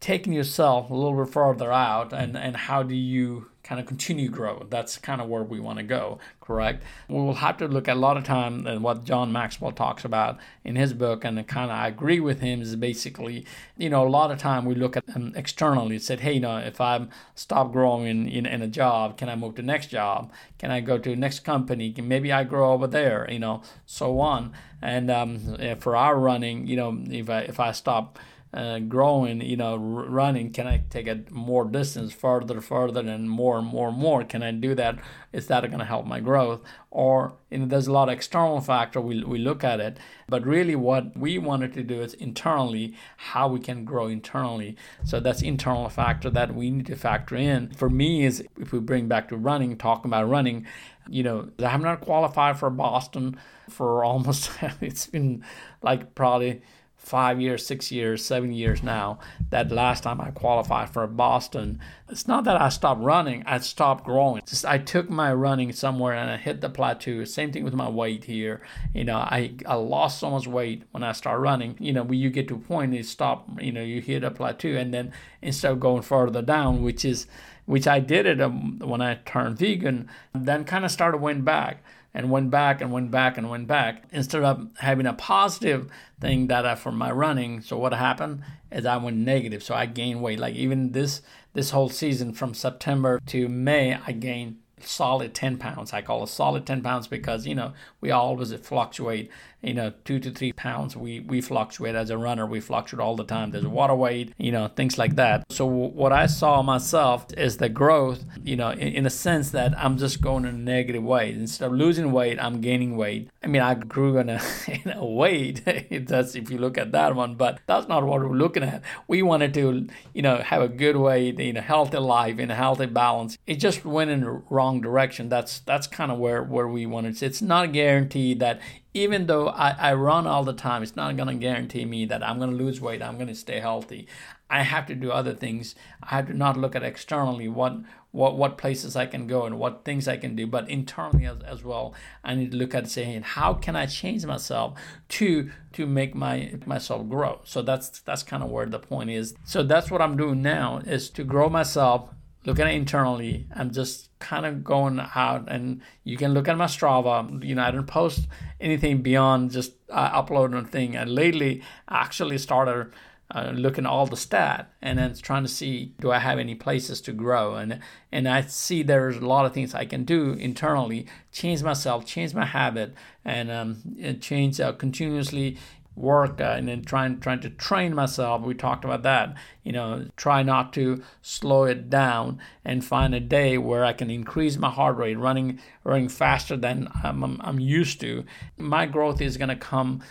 taking 0.00 0.32
yourself 0.32 0.90
a 0.90 0.94
little 0.94 1.24
bit 1.24 1.32
further 1.32 1.72
out, 1.72 2.12
and 2.12 2.36
and 2.36 2.56
how 2.56 2.82
do 2.82 2.94
you 2.94 3.50
kind 3.68 3.78
of 3.78 3.86
continue 3.86 4.30
grow? 4.30 4.66
That's 4.70 4.96
kind 4.96 5.20
of 5.20 5.28
where 5.28 5.42
we 5.42 5.60
want 5.60 5.78
to 5.78 5.84
go, 5.84 6.18
correct? 6.40 6.82
We 7.06 7.16
will 7.16 7.34
have 7.34 7.58
to 7.58 7.68
look 7.68 7.86
at 7.86 7.96
a 7.98 8.00
lot 8.00 8.16
of 8.16 8.24
time 8.24 8.66
and 8.66 8.82
what 8.82 9.04
John 9.04 9.30
Maxwell 9.30 9.72
talks 9.72 10.06
about 10.06 10.38
in 10.64 10.76
his 10.76 10.94
book, 10.94 11.22
and 11.22 11.46
kind 11.46 11.70
of 11.70 11.76
I 11.76 11.88
agree 11.88 12.18
with 12.18 12.40
him 12.40 12.62
is 12.62 12.74
basically, 12.76 13.44
you 13.76 13.90
know, 13.90 14.06
a 14.06 14.08
lot 14.08 14.30
of 14.30 14.38
time 14.38 14.64
we 14.64 14.74
look 14.74 14.96
at 14.96 15.06
them 15.06 15.34
externally, 15.36 15.98
said, 15.98 16.20
hey, 16.20 16.32
you 16.32 16.40
know, 16.40 16.56
if 16.56 16.80
I 16.80 17.06
stop 17.34 17.70
growing 17.70 18.28
in, 18.28 18.46
in 18.46 18.62
a 18.62 18.68
job, 18.68 19.18
can 19.18 19.28
I 19.28 19.36
move 19.36 19.56
to 19.56 19.62
next 19.62 19.88
job? 19.88 20.32
Can 20.58 20.70
I 20.70 20.80
go 20.80 20.96
to 20.96 21.14
next 21.14 21.40
company? 21.40 21.92
Can, 21.92 22.08
maybe 22.08 22.32
I 22.32 22.44
grow 22.44 22.72
over 22.72 22.86
there, 22.86 23.30
you 23.30 23.38
know, 23.38 23.62
so 23.84 24.18
on. 24.18 24.54
And 24.80 25.10
um, 25.10 25.56
for 25.80 25.94
our 25.94 26.18
running, 26.18 26.66
you 26.66 26.76
know, 26.76 26.98
if 27.10 27.28
I 27.28 27.40
if 27.40 27.60
I 27.60 27.72
stop 27.72 28.18
uh, 28.52 28.78
growing, 28.78 29.40
you 29.42 29.56
know, 29.56 29.76
running? 29.76 30.52
Can 30.52 30.66
I 30.66 30.82
take 30.88 31.06
it 31.06 31.30
more 31.30 31.64
distance, 31.64 32.12
further, 32.12 32.60
further, 32.60 33.00
and 33.00 33.28
more 33.28 33.58
and 33.58 33.66
more 33.66 33.88
and 33.88 33.98
more? 33.98 34.24
Can 34.24 34.42
I 34.42 34.52
do 34.52 34.74
that? 34.74 34.98
Is 35.32 35.48
that 35.48 35.66
going 35.66 35.78
to 35.78 35.84
help 35.84 36.06
my 36.06 36.20
growth? 36.20 36.62
Or 36.90 37.34
you 37.50 37.58
know, 37.58 37.66
there's 37.66 37.86
a 37.86 37.92
lot 37.92 38.08
of 38.08 38.14
external 38.14 38.60
factor. 38.60 39.00
We 39.00 39.22
we 39.22 39.38
look 39.38 39.62
at 39.62 39.80
it, 39.80 39.98
but 40.28 40.46
really, 40.46 40.74
what 40.74 41.16
we 41.16 41.36
wanted 41.36 41.74
to 41.74 41.82
do 41.82 42.00
is 42.00 42.14
internally 42.14 42.96
how 43.16 43.48
we 43.48 43.60
can 43.60 43.84
grow 43.84 44.06
internally. 44.06 44.76
So 45.04 45.20
that's 45.20 45.42
internal 45.42 45.88
factor 45.90 46.30
that 46.30 46.54
we 46.54 46.70
need 46.70 46.86
to 46.86 46.96
factor 46.96 47.36
in. 47.36 47.70
For 47.74 47.90
me, 47.90 48.24
is 48.24 48.42
if 48.58 48.72
we 48.72 48.80
bring 48.80 49.08
back 49.08 49.28
to 49.28 49.36
running, 49.36 49.76
talking 49.76 50.08
about 50.10 50.28
running, 50.28 50.66
you 51.08 51.22
know, 51.22 51.50
I 51.58 51.68
have 51.68 51.82
not 51.82 52.00
qualified 52.00 52.58
for 52.58 52.70
Boston 52.70 53.38
for 53.68 54.04
almost. 54.06 54.50
it's 54.80 55.06
been 55.06 55.44
like 55.82 56.14
probably 56.14 56.62
five 56.98 57.40
years, 57.40 57.64
six 57.64 57.90
years, 57.90 58.24
seven 58.24 58.52
years 58.52 58.82
now. 58.82 59.18
That 59.50 59.70
last 59.70 60.02
time 60.02 60.20
I 60.20 60.30
qualified 60.30 60.90
for 60.90 61.06
Boston, 61.06 61.80
it's 62.08 62.28
not 62.28 62.44
that 62.44 62.60
I 62.60 62.68
stopped 62.68 63.00
running, 63.00 63.44
I 63.46 63.58
stopped 63.58 64.04
growing. 64.04 64.42
Just 64.46 64.66
I 64.66 64.78
took 64.78 65.08
my 65.08 65.32
running 65.32 65.72
somewhere 65.72 66.14
and 66.14 66.30
I 66.30 66.36
hit 66.36 66.60
the 66.60 66.68
plateau. 66.68 67.24
Same 67.24 67.52
thing 67.52 67.64
with 67.64 67.74
my 67.74 67.88
weight 67.88 68.24
here. 68.24 68.60
You 68.92 69.04
know, 69.04 69.16
I, 69.16 69.54
I 69.64 69.74
lost 69.74 70.18
so 70.18 70.30
much 70.30 70.46
weight 70.46 70.82
when 70.90 71.02
I 71.02 71.12
start 71.12 71.40
running. 71.40 71.76
You 71.78 71.92
know, 71.92 72.02
when 72.02 72.18
you 72.18 72.30
get 72.30 72.48
to 72.48 72.56
a 72.56 72.58
point, 72.58 72.92
you 72.92 73.02
stop, 73.02 73.48
you 73.60 73.72
know, 73.72 73.82
you 73.82 74.00
hit 74.00 74.24
a 74.24 74.30
plateau 74.30 74.74
and 74.76 74.92
then 74.92 75.12
instead 75.40 75.72
of 75.72 75.80
going 75.80 76.02
further 76.02 76.42
down, 76.42 76.82
which 76.82 77.04
is 77.04 77.26
which 77.64 77.86
I 77.86 78.00
did 78.00 78.24
it 78.24 78.40
um, 78.40 78.78
when 78.78 79.02
I 79.02 79.16
turned 79.26 79.58
vegan, 79.58 80.08
then 80.34 80.64
kind 80.64 80.86
of 80.86 80.90
started 80.90 81.18
went 81.18 81.44
back 81.44 81.82
and 82.18 82.30
went 82.30 82.50
back 82.50 82.80
and 82.80 82.90
went 82.90 83.12
back 83.12 83.38
and 83.38 83.48
went 83.48 83.68
back 83.68 84.02
instead 84.10 84.42
of 84.42 84.66
having 84.78 85.06
a 85.06 85.12
positive 85.12 85.88
thing 86.20 86.48
that 86.48 86.66
I 86.66 86.74
for 86.74 86.90
my 86.90 87.12
running. 87.12 87.60
So 87.60 87.78
what 87.78 87.92
happened 87.92 88.42
is 88.72 88.84
I 88.84 88.96
went 88.96 89.18
negative. 89.18 89.62
So 89.62 89.72
I 89.72 89.86
gained 89.86 90.20
weight. 90.20 90.40
Like 90.40 90.56
even 90.56 90.90
this 90.90 91.22
this 91.54 91.70
whole 91.70 91.88
season 91.88 92.32
from 92.32 92.54
September 92.54 93.20
to 93.26 93.48
May, 93.48 93.96
I 94.04 94.10
gained 94.10 94.56
solid 94.80 95.32
10 95.32 95.58
pounds. 95.58 95.92
I 95.92 96.02
call 96.02 96.24
it 96.24 96.28
solid 96.28 96.66
10 96.66 96.82
pounds 96.82 97.06
because, 97.06 97.46
you 97.46 97.54
know, 97.54 97.72
we 98.00 98.10
always 98.10 98.52
fluctuate, 98.52 99.30
you 99.62 99.74
know, 99.74 99.92
two 100.04 100.20
to 100.20 100.30
three 100.30 100.52
pounds. 100.52 100.96
We, 100.96 101.20
we 101.20 101.40
fluctuate 101.40 101.94
as 101.94 102.10
a 102.10 102.18
runner. 102.18 102.46
We 102.46 102.60
fluctuate 102.60 103.00
all 103.00 103.16
the 103.16 103.24
time. 103.24 103.50
There's 103.50 103.66
water 103.66 103.94
weight, 103.94 104.32
you 104.38 104.52
know, 104.52 104.68
things 104.68 104.98
like 104.98 105.16
that. 105.16 105.50
So 105.50 105.66
what 105.66 106.12
I 106.12 106.26
saw 106.26 106.62
myself 106.62 107.26
is 107.36 107.56
the 107.56 107.68
growth, 107.68 108.24
you 108.42 108.56
know, 108.56 108.70
in, 108.70 108.88
in 108.88 109.06
a 109.06 109.10
sense 109.10 109.50
that 109.50 109.76
I'm 109.76 109.98
just 109.98 110.20
going 110.20 110.44
in 110.44 110.54
a 110.54 110.58
negative 110.58 111.02
way. 111.02 111.32
Instead 111.32 111.66
of 111.66 111.72
losing 111.72 112.12
weight, 112.12 112.38
I'm 112.40 112.60
gaining 112.60 112.96
weight. 112.96 113.30
I 113.42 113.48
mean, 113.48 113.62
I 113.62 113.74
grew 113.74 114.18
in 114.18 114.28
a, 114.28 114.40
in 114.68 114.92
a 114.92 115.04
weight. 115.04 115.62
that's 116.06 116.36
if 116.36 116.50
you 116.50 116.58
look 116.58 116.78
at 116.78 116.92
that 116.92 117.16
one, 117.16 117.34
but 117.34 117.58
that's 117.66 117.88
not 117.88 118.04
what 118.04 118.20
we're 118.20 118.36
looking 118.36 118.62
at. 118.62 118.82
We 119.08 119.22
wanted 119.22 119.54
to, 119.54 119.88
you 120.14 120.22
know, 120.22 120.38
have 120.38 120.62
a 120.62 120.68
good 120.68 120.96
weight, 120.96 121.38
you 121.40 121.52
know, 121.52 121.60
healthy 121.60 121.98
life 121.98 122.38
in 122.38 122.50
a 122.50 122.54
healthy 122.54 122.86
balance. 122.86 123.38
It 123.46 123.56
just 123.56 123.84
went 123.84 124.10
in 124.10 124.20
the 124.20 124.42
wrong 124.50 124.80
direction. 124.80 125.28
That's 125.28 125.60
that's 125.60 125.86
kind 125.86 126.12
of 126.12 126.18
where 126.18 126.42
where 126.42 126.68
we 126.68 126.86
wanted. 126.86 127.20
It's 127.22 127.42
not 127.42 127.72
guaranteed 127.72 128.40
that 128.40 128.60
even 128.94 129.26
though 129.26 129.48
I, 129.48 129.70
I 129.78 129.94
run 129.94 130.26
all 130.26 130.44
the 130.44 130.52
time, 130.52 130.82
it's 130.82 130.96
not 130.96 131.16
going 131.16 131.28
to 131.28 131.34
guarantee 131.34 131.84
me 131.84 132.06
that 132.06 132.22
I'm 132.22 132.38
going 132.38 132.50
to 132.50 132.56
lose 132.56 132.80
weight. 132.80 133.02
I'm 133.02 133.16
going 133.16 133.28
to 133.28 133.34
stay 133.34 133.60
healthy. 133.60 134.08
I 134.50 134.62
have 134.62 134.86
to 134.86 134.94
do 134.94 135.10
other 135.10 135.34
things. 135.34 135.74
I 136.02 136.16
have 136.16 136.28
to 136.28 136.34
not 136.34 136.56
look 136.56 136.74
at 136.74 136.82
externally 136.82 137.48
what 137.48 137.76
what 138.10 138.38
what 138.38 138.56
places 138.56 138.96
I 138.96 139.04
can 139.04 139.26
go 139.26 139.44
and 139.44 139.58
what 139.58 139.84
things 139.84 140.08
I 140.08 140.16
can 140.16 140.34
do, 140.34 140.46
but 140.46 140.68
internally 140.70 141.26
as, 141.26 141.42
as 141.42 141.62
well, 141.62 141.94
I 142.24 142.34
need 142.34 142.52
to 142.52 142.56
look 142.56 142.74
at 142.74 142.88
saying 142.88 143.22
how 143.22 143.52
can 143.52 143.76
I 143.76 143.84
change 143.84 144.24
myself 144.24 144.78
to 145.10 145.50
to 145.72 145.86
make 145.86 146.14
my 146.14 146.54
myself 146.64 147.06
grow. 147.08 147.40
So 147.44 147.60
that's 147.60 148.00
that's 148.00 148.22
kind 148.22 148.42
of 148.42 148.50
where 148.50 148.64
the 148.64 148.78
point 148.78 149.10
is. 149.10 149.34
So 149.44 149.62
that's 149.62 149.90
what 149.90 150.00
I'm 150.00 150.16
doing 150.16 150.40
now 150.40 150.78
is 150.78 151.10
to 151.10 151.24
grow 151.24 151.50
myself 151.50 152.08
looking 152.48 152.64
at 152.64 152.72
internally. 152.72 153.46
I'm 153.54 153.70
just 153.70 154.08
kind 154.20 154.46
of 154.46 154.64
going 154.64 154.98
out, 155.14 155.44
and 155.48 155.82
you 156.02 156.16
can 156.16 156.32
look 156.32 156.48
at 156.48 156.56
my 156.56 156.64
Strava. 156.64 157.44
You 157.44 157.54
know, 157.54 157.62
I 157.62 157.70
don't 157.70 157.86
post 157.86 158.26
anything 158.58 159.02
beyond 159.02 159.50
just 159.50 159.72
uh, 159.90 160.10
uploading 160.12 160.58
a 160.58 160.64
thing. 160.64 160.96
And 160.96 161.14
lately, 161.14 161.62
I 161.86 162.00
actually 162.00 162.38
started 162.38 162.90
uh, 163.30 163.52
looking 163.54 163.84
all 163.84 164.06
the 164.06 164.16
stat 164.16 164.72
and 164.80 164.98
then 164.98 165.14
trying 165.14 165.42
to 165.42 165.48
see 165.50 165.92
do 166.00 166.10
I 166.10 166.18
have 166.18 166.38
any 166.38 166.54
places 166.54 167.02
to 167.02 167.12
grow 167.12 167.56
and 167.56 167.78
and 168.10 168.26
I 168.26 168.40
see 168.40 168.82
there's 168.82 169.18
a 169.18 169.26
lot 169.26 169.44
of 169.44 169.52
things 169.52 169.74
I 169.74 169.84
can 169.84 170.04
do 170.04 170.32
internally, 170.32 171.06
change 171.30 171.62
myself, 171.62 172.06
change 172.06 172.32
my 172.32 172.46
habit, 172.46 172.94
and 173.26 173.50
um, 173.50 173.82
and 174.00 174.22
change 174.22 174.58
uh, 174.60 174.72
continuously 174.72 175.58
work 175.98 176.40
uh, 176.40 176.54
and 176.56 176.68
then 176.68 176.82
trying 176.82 177.20
trying 177.20 177.40
to 177.40 177.50
train 177.50 177.94
myself. 177.94 178.42
We 178.42 178.54
talked 178.54 178.84
about 178.84 179.02
that. 179.02 179.34
You 179.62 179.72
know, 179.72 180.06
try 180.16 180.42
not 180.42 180.72
to 180.74 181.02
slow 181.22 181.64
it 181.64 181.90
down 181.90 182.40
and 182.64 182.84
find 182.84 183.14
a 183.14 183.20
day 183.20 183.58
where 183.58 183.84
I 183.84 183.92
can 183.92 184.10
increase 184.10 184.56
my 184.56 184.70
heart 184.70 184.96
rate, 184.96 185.18
running 185.18 185.60
running 185.84 186.08
faster 186.08 186.56
than 186.56 186.88
I'm, 187.02 187.22
I'm, 187.22 187.40
I'm 187.42 187.60
used 187.60 188.00
to. 188.00 188.24
My 188.56 188.86
growth 188.86 189.20
is 189.20 189.36
going 189.36 189.48
to 189.48 189.56
come 189.56 190.02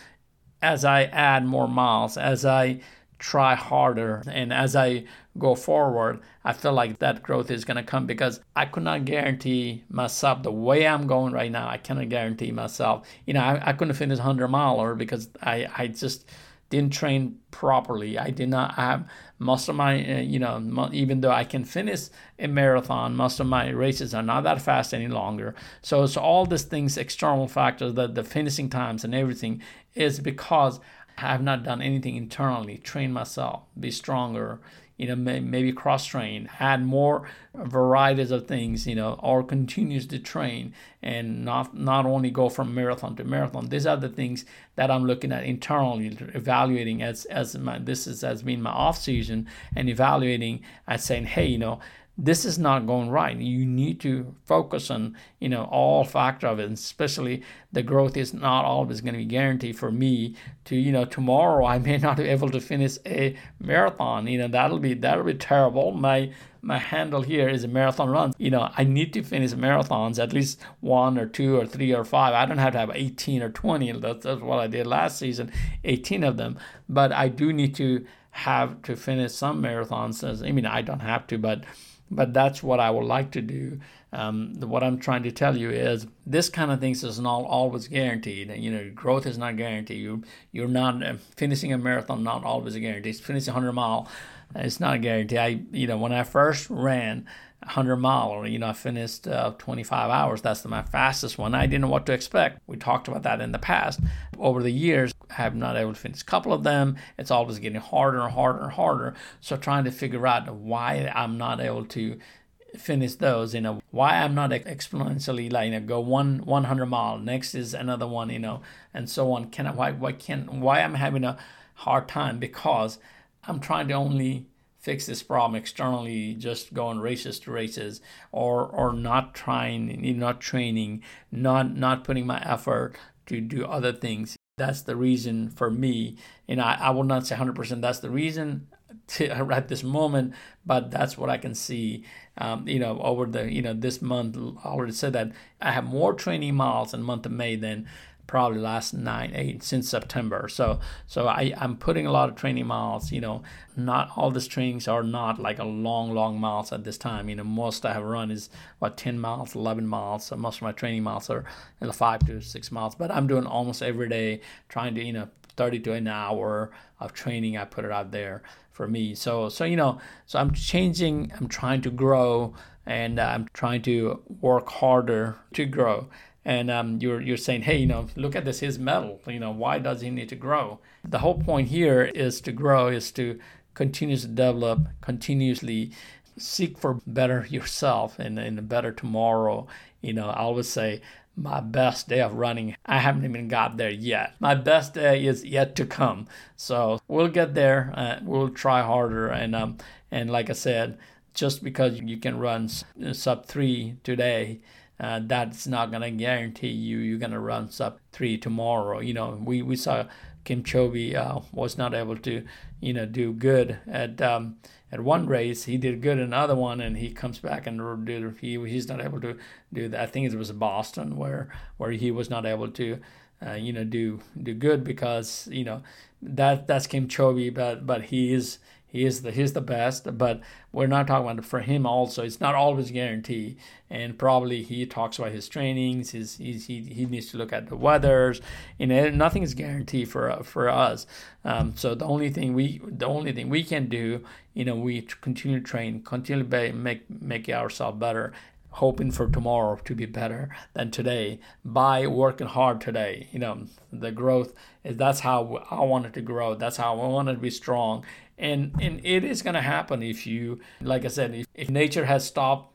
as 0.61 0.83
I 0.83 1.03
add 1.03 1.45
more 1.45 1.67
miles, 1.67 2.17
as 2.17 2.45
I 2.45 2.81
try 3.19 3.55
harder. 3.55 4.23
And 4.27 4.53
as 4.53 4.75
I 4.75 5.05
go 5.37 5.55
forward, 5.55 6.19
I 6.43 6.53
feel 6.53 6.73
like 6.73 6.99
that 6.99 7.23
growth 7.23 7.51
is 7.51 7.65
going 7.65 7.77
to 7.77 7.83
come 7.83 8.05
because 8.05 8.39
I 8.55 8.65
could 8.65 8.83
not 8.83 9.05
guarantee 9.05 9.83
myself 9.89 10.43
the 10.43 10.51
way 10.51 10.87
I'm 10.87 11.07
going 11.07 11.33
right 11.33 11.51
now. 11.51 11.67
I 11.67 11.77
cannot 11.77 12.09
guarantee 12.09 12.51
myself. 12.51 13.07
You 13.25 13.33
know, 13.33 13.41
I, 13.41 13.69
I 13.69 13.73
couldn't 13.73 13.95
finish 13.95 14.17
100 14.17 14.47
miler 14.47 14.95
because 14.95 15.29
I, 15.41 15.67
I 15.77 15.87
just 15.87 16.29
didn't 16.69 16.91
train 16.91 17.39
properly. 17.51 18.19
I 18.19 18.29
did 18.29 18.49
not 18.49 18.75
have 18.75 19.07
most 19.39 19.69
of 19.69 19.75
my, 19.75 20.17
uh, 20.17 20.19
you 20.19 20.39
know, 20.39 20.89
even 20.91 21.21
though 21.21 21.31
I 21.31 21.45
can 21.45 21.63
finish 21.63 22.09
a 22.39 22.47
marathon, 22.47 23.15
most 23.15 23.39
of 23.39 23.47
my 23.47 23.69
races 23.69 24.13
are 24.13 24.23
not 24.23 24.43
that 24.43 24.61
fast 24.61 24.93
any 24.93 25.07
longer. 25.07 25.55
So 25.81 26.03
it's 26.03 26.17
all 26.17 26.45
these 26.45 26.63
things, 26.63 26.97
external 26.97 27.47
factors, 27.47 27.93
the, 27.93 28.07
the 28.07 28.23
finishing 28.23 28.69
times 28.69 29.05
and 29.05 29.15
everything 29.15 29.61
is 29.95 30.19
because 30.19 30.79
have 31.17 31.41
not 31.41 31.63
done 31.63 31.81
anything 31.81 32.15
internally, 32.15 32.77
train 32.77 33.11
myself, 33.11 33.63
be 33.79 33.89
stronger, 33.89 34.59
you 34.97 35.07
know, 35.07 35.15
may, 35.15 35.39
maybe 35.39 35.71
cross 35.71 36.05
train, 36.05 36.49
add 36.59 36.83
more 36.83 37.27
varieties 37.55 38.31
of 38.31 38.47
things, 38.47 38.87
you 38.87 38.95
know, 38.95 39.19
or 39.21 39.43
continues 39.43 40.05
to 40.07 40.19
train 40.19 40.73
and 41.01 41.45
not 41.45 41.75
not 41.75 42.05
only 42.05 42.31
go 42.31 42.49
from 42.49 42.73
marathon 42.73 43.15
to 43.15 43.23
marathon. 43.23 43.69
These 43.69 43.85
are 43.85 43.97
the 43.97 44.09
things 44.09 44.45
that 44.75 44.91
I'm 44.91 45.05
looking 45.05 45.31
at 45.31 45.43
internally, 45.43 46.17
evaluating 46.33 47.01
as 47.01 47.25
as 47.25 47.57
my 47.57 47.79
this 47.79 48.07
is 48.07 48.23
as 48.23 48.43
being 48.43 48.61
my 48.61 48.71
off 48.71 48.99
season 48.99 49.47
and 49.75 49.89
evaluating 49.89 50.61
as 50.87 51.03
saying, 51.03 51.25
hey, 51.25 51.45
you 51.45 51.59
know, 51.59 51.79
this 52.17 52.45
is 52.45 52.57
not 52.57 52.87
going 52.87 53.09
right. 53.09 53.37
You 53.37 53.65
need 53.65 53.99
to 54.01 54.35
focus 54.43 54.89
on, 54.89 55.15
you 55.39 55.49
know, 55.49 55.65
all 55.65 56.03
factor 56.03 56.47
of 56.47 56.59
it, 56.59 56.63
and 56.65 56.73
especially 56.73 57.43
the 57.71 57.83
growth 57.83 58.17
is 58.17 58.33
not 58.33 58.65
always 58.65 59.01
going 59.01 59.13
to 59.13 59.19
be 59.19 59.25
guaranteed 59.25 59.77
for 59.77 59.91
me 59.91 60.35
to, 60.65 60.75
you 60.75 60.91
know, 60.91 61.05
tomorrow 61.05 61.65
I 61.65 61.77
may 61.77 61.97
not 61.99 62.17
be 62.17 62.23
able 62.23 62.49
to 62.49 62.59
finish 62.59 62.97
a 63.05 63.37
marathon. 63.59 64.25
You 64.25 64.39
know, 64.39 64.47
that'll 64.47 64.79
be 64.79 64.95
that'll 64.95 65.25
be 65.25 65.35
terrible. 65.35 65.91
My 65.91 66.31
my 66.63 66.79
handle 66.79 67.21
here 67.21 67.47
is 67.47 67.63
a 67.63 67.67
marathon 67.67 68.09
run. 68.09 68.33
You 68.37 68.49
know, 68.49 68.71
I 68.75 68.83
need 68.83 69.13
to 69.13 69.23
finish 69.23 69.53
marathons, 69.53 70.21
at 70.21 70.33
least 70.33 70.59
one 70.79 71.17
or 71.17 71.27
two 71.27 71.55
or 71.55 71.65
three 71.65 71.93
or 71.93 72.03
five. 72.03 72.33
I 72.33 72.45
don't 72.45 72.57
have 72.57 72.73
to 72.73 72.79
have 72.79 72.91
18 72.93 73.41
or 73.43 73.49
20. 73.49 73.91
That's, 73.93 74.25
that's 74.25 74.41
what 74.41 74.59
I 74.59 74.67
did 74.67 74.87
last 74.87 75.19
season, 75.19 75.51
18 75.83 76.23
of 76.23 76.35
them. 76.35 76.59
But 76.89 77.11
I 77.11 77.29
do 77.29 77.53
need 77.53 77.75
to 77.75 78.05
have 78.31 78.81
to 78.81 78.95
finish 78.95 79.33
some 79.33 79.61
marathons. 79.61 80.45
I 80.45 80.51
mean, 80.51 80.65
I 80.65 80.81
don't 80.81 80.99
have 80.99 81.25
to, 81.27 81.37
but 81.37 81.63
but 82.09 82.33
that's 82.33 82.63
what 82.63 82.79
I 82.79 82.89
would 82.89 83.05
like 83.05 83.31
to 83.31 83.41
do. 83.41 83.79
Um, 84.13 84.55
what 84.61 84.83
I'm 84.83 84.99
trying 84.99 85.23
to 85.23 85.31
tell 85.31 85.57
you 85.57 85.69
is 85.69 86.07
this 86.25 86.49
kind 86.49 86.71
of 86.71 86.79
things 86.79 87.03
is 87.03 87.19
not 87.19 87.43
always 87.43 87.87
guaranteed. 87.87 88.51
You 88.55 88.71
know, 88.71 88.91
growth 88.95 89.25
is 89.25 89.37
not 89.37 89.57
guaranteed. 89.57 90.01
You 90.01 90.23
you're 90.51 90.67
not 90.67 91.03
uh, 91.03 91.15
finishing 91.35 91.73
a 91.73 91.77
marathon, 91.77 92.23
not 92.23 92.43
always 92.43 92.75
a 92.75 92.79
guarantee. 92.79 93.11
Finishing 93.11 93.53
100 93.53 93.73
mile, 93.73 94.07
it's 94.55 94.79
not 94.79 94.95
a 94.95 94.99
guarantee. 94.99 95.37
I 95.37 95.61
you 95.71 95.87
know 95.87 95.97
when 95.97 96.11
I 96.11 96.23
first 96.23 96.69
ran 96.69 97.25
100 97.63 97.97
mile 97.97 98.29
or 98.29 98.47
you 98.47 98.59
know 98.59 98.67
I 98.67 98.73
finished 98.73 99.27
uh, 99.27 99.53
25 99.57 100.09
hours. 100.09 100.41
That's 100.41 100.63
my 100.65 100.83
fastest 100.83 101.37
one. 101.37 101.55
I 101.55 101.65
didn't 101.65 101.81
know 101.81 101.89
what 101.89 102.05
to 102.05 102.13
expect. 102.13 102.59
We 102.67 102.77
talked 102.77 103.07
about 103.07 103.23
that 103.23 103.41
in 103.41 103.51
the 103.51 103.59
past. 103.59 103.99
Over 104.37 104.61
the 104.61 104.71
years, 104.71 105.13
I 105.29 105.33
have 105.33 105.55
not 105.55 105.75
able 105.75 105.93
to 105.93 105.99
finish 105.99 106.21
a 106.21 106.25
couple 106.25 106.53
of 106.53 106.63
them. 106.63 106.97
It's 107.17 107.31
always 107.31 107.59
getting 107.59 107.81
harder 107.81 108.21
and 108.21 108.33
harder 108.33 108.63
and 108.63 108.71
harder. 108.71 109.15
So 109.41 109.57
trying 109.57 109.83
to 109.85 109.91
figure 109.91 110.25
out 110.27 110.53
why 110.53 111.11
I'm 111.13 111.37
not 111.37 111.59
able 111.59 111.85
to 111.85 112.19
finish 112.75 113.15
those 113.15 113.55
you 113.55 113.61
know 113.61 113.81
why 113.91 114.17
i'm 114.17 114.35
not 114.35 114.51
exponentially 114.51 115.51
like 115.51 115.65
you 115.65 115.71
know 115.71 115.85
go 115.85 115.99
one 115.99 116.39
100 116.39 116.85
mile 116.85 117.17
next 117.17 117.55
is 117.55 117.73
another 117.73 118.05
one 118.05 118.29
you 118.29 118.37
know 118.37 118.61
and 118.93 119.09
so 119.09 119.31
on 119.31 119.49
can 119.49 119.65
I, 119.65 119.71
why 119.71 119.91
why 119.91 120.11
can't 120.11 120.51
why 120.51 120.81
i'm 120.81 120.93
having 120.95 121.23
a 121.23 121.37
hard 121.75 122.07
time 122.07 122.39
because 122.39 122.99
i'm 123.47 123.59
trying 123.59 123.87
to 123.87 123.93
only 123.93 124.47
fix 124.79 125.05
this 125.05 125.23
problem 125.23 125.55
externally 125.55 126.33
just 126.35 126.73
going 126.73 126.99
races 126.99 127.39
to 127.39 127.51
races 127.51 127.99
or 128.31 128.65
or 128.67 128.93
not 128.93 129.33
trying 129.33 130.17
not 130.17 130.39
training 130.39 131.01
not 131.31 131.75
not 131.75 132.03
putting 132.03 132.25
my 132.25 132.39
effort 132.41 132.95
to 133.25 133.41
do 133.41 133.65
other 133.65 133.91
things 133.91 134.37
That's 134.57 134.81
the 134.81 134.95
reason 134.95 135.49
for 135.49 135.69
me. 135.69 136.17
And 136.47 136.59
I, 136.59 136.77
I 136.79 136.89
will 136.89 137.03
not 137.03 137.27
say 137.27 137.35
100% 137.35 137.79
that's 137.79 137.99
the 137.99 138.09
reason 138.09 138.67
to, 139.07 139.27
at 139.53 139.67
this 139.67 139.83
moment, 139.83 140.33
but 140.65 140.89
that's 140.89 141.17
what 141.17 141.29
I 141.29 141.37
can 141.37 141.53
see. 141.53 142.03
Um, 142.39 142.67
you 142.67 142.79
know, 142.79 142.99
over 143.01 143.25
the 143.25 143.51
you 143.51 143.61
know 143.61 143.73
this 143.73 144.01
month, 144.01 144.37
I 144.37 144.69
already 144.69 144.93
said 144.93 145.13
that 145.13 145.31
I 145.61 145.71
have 145.71 145.83
more 145.85 146.13
training 146.13 146.55
miles 146.55 146.93
in 146.93 147.01
the 147.01 147.05
month 147.05 147.25
of 147.25 147.31
May 147.31 147.55
than 147.55 147.87
probably 148.27 148.59
last 148.59 148.93
nine, 148.93 149.31
eight 149.33 149.63
since 149.63 149.89
September. 149.89 150.47
So 150.49 150.79
so 151.07 151.27
I, 151.27 151.53
I'm 151.57 151.77
putting 151.77 152.05
a 152.05 152.11
lot 152.11 152.29
of 152.29 152.35
training 152.35 152.67
miles. 152.67 153.11
You 153.11 153.21
know, 153.21 153.41
not 153.75 154.11
all 154.15 154.29
these 154.29 154.47
trainings 154.47 154.87
are 154.87 155.01
not 155.03 155.39
like 155.39 155.59
a 155.59 155.63
long, 155.63 156.13
long 156.13 156.39
miles 156.39 156.71
at 156.71 156.83
this 156.83 156.97
time. 156.97 157.29
You 157.29 157.37
know, 157.37 157.43
most 157.45 157.85
I 157.85 157.93
have 157.93 158.03
run 158.03 158.29
is 158.29 158.49
what 158.79 158.97
10 158.97 159.19
miles, 159.19 159.55
11 159.55 159.87
miles. 159.87 160.25
So 160.25 160.35
most 160.35 160.57
of 160.57 160.63
my 160.63 160.73
training 160.73 161.03
miles 161.03 161.29
are 161.29 161.45
you 161.81 161.87
know, 161.87 161.93
five 161.93 162.25
to 162.27 162.41
six 162.41 162.71
miles. 162.71 162.95
But 162.95 163.11
I'm 163.11 163.27
doing 163.27 163.45
almost 163.45 163.81
every 163.81 164.09
day, 164.09 164.41
trying 164.69 164.93
to 164.95 165.03
you 165.03 165.13
know 165.13 165.29
30 165.55 165.79
to 165.79 165.93
an 165.93 166.07
hour 166.07 166.69
of 166.99 167.13
training. 167.13 167.57
I 167.57 167.65
put 167.65 167.85
it 167.85 167.91
out 167.91 168.11
there 168.11 168.43
for 168.71 168.87
me. 168.87 169.15
So 169.15 169.49
so 169.49 169.63
you 169.63 169.77
know, 169.77 169.99
so 170.25 170.37
I'm 170.37 170.51
changing. 170.53 171.31
I'm 171.37 171.47
trying 171.47 171.81
to 171.81 171.89
grow, 171.89 172.53
and 172.85 173.19
I'm 173.19 173.47
trying 173.53 173.81
to 173.83 174.21
work 174.41 174.69
harder 174.69 175.39
to 175.53 175.65
grow 175.65 176.09
and 176.47 176.71
um, 176.71 176.97
you're 177.01 177.19
you're 177.19 177.35
saying, 177.35 177.63
hey, 177.63 177.75
you 177.75 177.85
know, 177.85 178.07
look 178.15 178.33
at 178.33 178.45
this, 178.45 178.61
his 178.61 178.79
metal. 178.79 179.19
You 179.27 179.39
know, 179.39 179.51
why 179.51 179.79
does 179.79 179.99
he 179.99 180.09
need 180.09 180.29
to 180.29 180.35
grow? 180.37 180.79
The 181.03 181.19
whole 181.19 181.37
point 181.43 181.67
here 181.67 182.03
is 182.03 182.39
to 182.41 182.53
grow, 182.53 182.87
is 182.87 183.11
to 183.11 183.37
continuously 183.73 184.33
develop, 184.33 184.87
continuously 185.01 185.91
seek 186.37 186.77
for 186.77 187.01
better 187.05 187.45
yourself 187.49 188.17
and, 188.17 188.39
and 188.39 188.57
a 188.57 188.61
better 188.61 188.93
tomorrow. 188.93 189.67
You 189.99 190.13
know, 190.13 190.29
I 190.29 190.37
always 190.37 190.69
say 190.69 191.01
my 191.35 191.59
best 191.59 192.07
day 192.07 192.21
of 192.21 192.35
running, 192.35 192.77
I 192.85 192.99
haven't 192.99 193.25
even 193.25 193.49
got 193.49 193.75
there 193.75 193.91
yet. 193.91 194.35
My 194.39 194.55
best 194.55 194.93
day 194.93 195.25
is 195.25 195.43
yet 195.43 195.75
to 195.75 195.85
come. 195.85 196.27
So 196.55 197.01
we'll 197.09 197.27
get 197.27 197.55
there. 197.55 197.91
Uh, 197.93 198.19
we'll 198.23 198.49
try 198.49 198.83
harder. 198.83 199.27
And 199.27 199.53
um, 199.53 199.79
and 200.09 200.31
like 200.31 200.49
I 200.49 200.53
said, 200.53 200.97
just 201.33 201.61
because 201.61 201.99
you 201.99 202.15
can 202.15 202.39
run 202.39 202.69
sub 202.69 203.47
three 203.47 203.97
today 204.05 204.61
uh, 204.99 205.21
that's 205.23 205.67
not 205.67 205.91
going 205.91 206.01
to 206.01 206.11
guarantee 206.11 206.69
you 206.69 206.97
you're 206.97 207.19
going 207.19 207.31
to 207.31 207.39
run 207.39 207.69
sub 207.69 207.99
three 208.11 208.37
tomorrow. 208.37 208.99
You 208.99 209.13
know, 209.13 209.39
we, 209.43 209.61
we 209.61 209.75
saw 209.75 210.05
Kipchoge 210.45 211.13
uh, 211.15 211.41
was 211.51 211.77
not 211.77 211.93
able 211.93 212.17
to, 212.17 212.43
you 212.79 212.93
know, 212.93 213.05
do 213.05 213.33
good 213.33 213.79
at 213.85 214.21
um, 214.21 214.57
at 214.91 215.01
one 215.01 215.27
race. 215.27 215.65
He 215.65 215.77
did 215.77 216.01
good 216.01 216.17
in 216.17 216.23
another 216.23 216.55
one, 216.55 216.81
and 216.81 216.97
he 216.97 217.11
comes 217.11 217.39
back 217.39 217.67
and 217.67 218.05
did, 218.05 218.37
he 218.39 218.57
he's 218.67 218.87
not 218.87 219.01
able 219.01 219.19
to 219.21 219.37
do 219.73 219.89
that. 219.89 220.01
I 220.01 220.05
think 220.05 220.31
it 220.31 220.37
was 220.37 220.51
Boston 220.53 221.17
where 221.17 221.49
where 221.77 221.91
he 221.91 222.11
was 222.11 222.29
not 222.29 222.45
able 222.45 222.69
to, 222.69 222.99
uh, 223.45 223.53
you 223.53 223.73
know, 223.73 223.83
do 223.83 224.21
do 224.41 224.53
good 224.53 224.83
because 224.83 225.47
you 225.51 225.65
know 225.65 225.83
that 226.21 226.65
that's 226.65 226.87
Kipchoge, 226.87 227.53
but 227.53 227.85
but 227.85 228.03
he 228.05 228.33
is 228.33 228.59
he 228.97 229.05
is 229.05 229.21
the 229.21 229.31
he's 229.31 229.53
the 229.53 229.61
best, 229.61 230.17
but 230.17 230.41
we're 230.71 230.87
not 230.87 231.05
talking 231.05 231.29
about 231.29 231.45
for 231.45 231.59
him 231.59 231.85
also. 231.85 232.23
It's 232.23 232.41
not 232.41 232.55
always 232.55 232.89
guaranteed, 232.89 233.57
and 233.91 234.17
probably 234.17 234.63
he 234.63 234.87
talks 234.87 235.19
about 235.19 235.31
his 235.31 235.47
trainings. 235.47 236.11
His, 236.11 236.37
his 236.37 236.65
he 236.65 236.81
he 236.81 237.05
needs 237.05 237.29
to 237.31 237.37
look 237.37 237.53
at 237.53 237.67
the 237.67 237.75
weathers. 237.75 238.41
Know, 238.79 239.09
nothing 239.11 239.43
is 239.43 239.53
guaranteed 239.53 240.09
for 240.09 240.41
for 240.43 240.67
us. 240.67 241.05
Um, 241.45 241.73
so 241.75 241.93
the 241.93 242.05
only 242.05 242.31
thing 242.31 242.55
we 242.55 242.81
the 242.83 243.05
only 243.05 243.31
thing 243.33 243.49
we 243.49 243.63
can 243.63 243.87
do, 243.87 244.25
you 244.55 244.65
know, 244.65 244.75
we 244.75 245.03
continue 245.03 245.59
to 245.59 245.65
train, 245.65 246.01
continue 246.01 246.43
to 246.43 246.73
make 246.73 247.07
make 247.07 247.47
ourselves 247.49 247.99
better, 247.99 248.33
hoping 248.71 249.11
for 249.11 249.27
tomorrow 249.29 249.75
to 249.85 249.93
be 249.93 250.07
better 250.07 250.49
than 250.73 250.89
today 250.89 251.39
by 251.63 252.07
working 252.07 252.47
hard 252.47 252.81
today. 252.81 253.27
You 253.31 253.37
know, 253.37 253.67
the 253.93 254.11
growth 254.11 254.53
is 254.83 254.97
that's 254.97 255.19
how 255.19 255.65
I 255.69 255.83
wanted 255.83 256.15
to 256.15 256.21
grow. 256.21 256.55
That's 256.55 256.77
how 256.77 256.99
I 256.99 257.07
wanted 257.07 257.33
to 257.33 257.39
be 257.39 257.51
strong 257.51 258.03
and 258.37 258.73
and 258.79 258.99
it 259.03 259.23
is 259.23 259.41
going 259.41 259.53
to 259.55 259.61
happen 259.61 260.03
if 260.03 260.27
you 260.27 260.59
like 260.81 261.05
i 261.05 261.07
said 261.07 261.33
if, 261.33 261.47
if 261.53 261.69
nature 261.69 262.05
has 262.05 262.25
stopped 262.25 262.73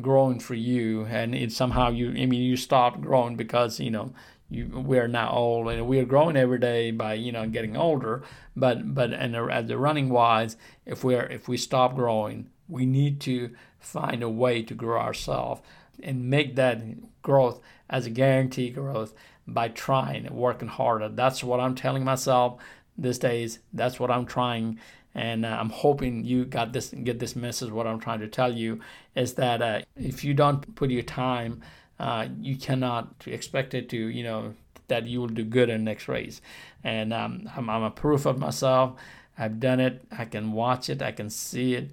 growing 0.00 0.38
for 0.38 0.54
you 0.54 1.04
and 1.06 1.34
it 1.34 1.50
somehow 1.50 1.88
you 1.88 2.10
i 2.10 2.26
mean 2.26 2.42
you 2.42 2.56
stopped 2.56 3.00
growing 3.00 3.36
because 3.36 3.80
you 3.80 3.90
know 3.90 4.12
you 4.50 4.66
we 4.66 4.98
are 4.98 5.08
now 5.08 5.30
old 5.30 5.68
and 5.68 5.86
we 5.86 5.98
are 5.98 6.04
growing 6.04 6.36
every 6.36 6.58
day 6.58 6.90
by 6.90 7.14
you 7.14 7.32
know 7.32 7.46
getting 7.46 7.76
older. 7.76 8.22
But 8.56 8.94
but 8.94 9.12
and 9.12 9.36
as 9.36 9.66
the 9.66 9.78
running 9.78 10.08
wise 10.08 10.56
if 10.86 11.04
we're 11.04 11.26
if 11.26 11.48
we 11.48 11.56
stop 11.56 11.94
growing 11.94 12.50
we 12.68 12.84
need 12.86 13.20
to 13.20 13.50
find 13.78 14.22
a 14.22 14.28
way 14.28 14.62
to 14.62 14.74
grow 14.74 15.00
ourselves 15.00 15.62
and 16.02 16.28
make 16.28 16.56
that 16.56 16.82
growth 17.22 17.60
as 17.88 18.06
a 18.06 18.10
guaranteed 18.10 18.74
growth 18.74 19.14
by 19.46 19.68
trying 19.68 20.26
and 20.26 20.36
working 20.36 20.68
harder. 20.68 21.08
That's 21.08 21.42
what 21.44 21.60
i'm 21.60 21.74
telling 21.74 22.04
myself 22.04 22.60
these 22.96 23.18
days. 23.18 23.58
That's 23.72 24.00
what 24.00 24.10
i'm 24.10 24.26
trying 24.26 24.78
and 25.14 25.44
uh, 25.44 25.56
I'm 25.60 25.70
hoping 25.70 26.24
you 26.24 26.44
got 26.44 26.72
this 26.72 26.90
get 26.90 27.18
this 27.18 27.34
message. 27.34 27.70
What 27.70 27.86
I'm 27.86 28.00
trying 28.00 28.20
to 28.20 28.28
tell 28.28 28.52
you 28.52 28.80
is 29.14 29.34
that 29.34 29.62
uh, 29.62 29.80
if 29.96 30.24
you 30.24 30.34
don't 30.34 30.74
put 30.74 30.90
your 30.90 31.02
time, 31.02 31.62
uh, 31.98 32.28
you 32.40 32.56
cannot 32.56 33.26
expect 33.26 33.74
it 33.74 33.88
to 33.90 33.96
you 33.96 34.22
know 34.22 34.54
that 34.88 35.06
you 35.06 35.20
will 35.20 35.28
do 35.28 35.44
good 35.44 35.68
in 35.68 35.84
next 35.84 36.08
race. 36.08 36.40
And 36.82 37.12
um, 37.12 37.48
I'm, 37.54 37.68
I'm 37.68 37.82
a 37.82 37.90
proof 37.90 38.26
of 38.26 38.38
myself. 38.38 38.98
I've 39.38 39.60
done 39.60 39.80
it. 39.80 40.02
I 40.10 40.24
can 40.24 40.52
watch 40.52 40.88
it. 40.88 41.02
I 41.02 41.12
can 41.12 41.30
see 41.30 41.74
it 41.74 41.90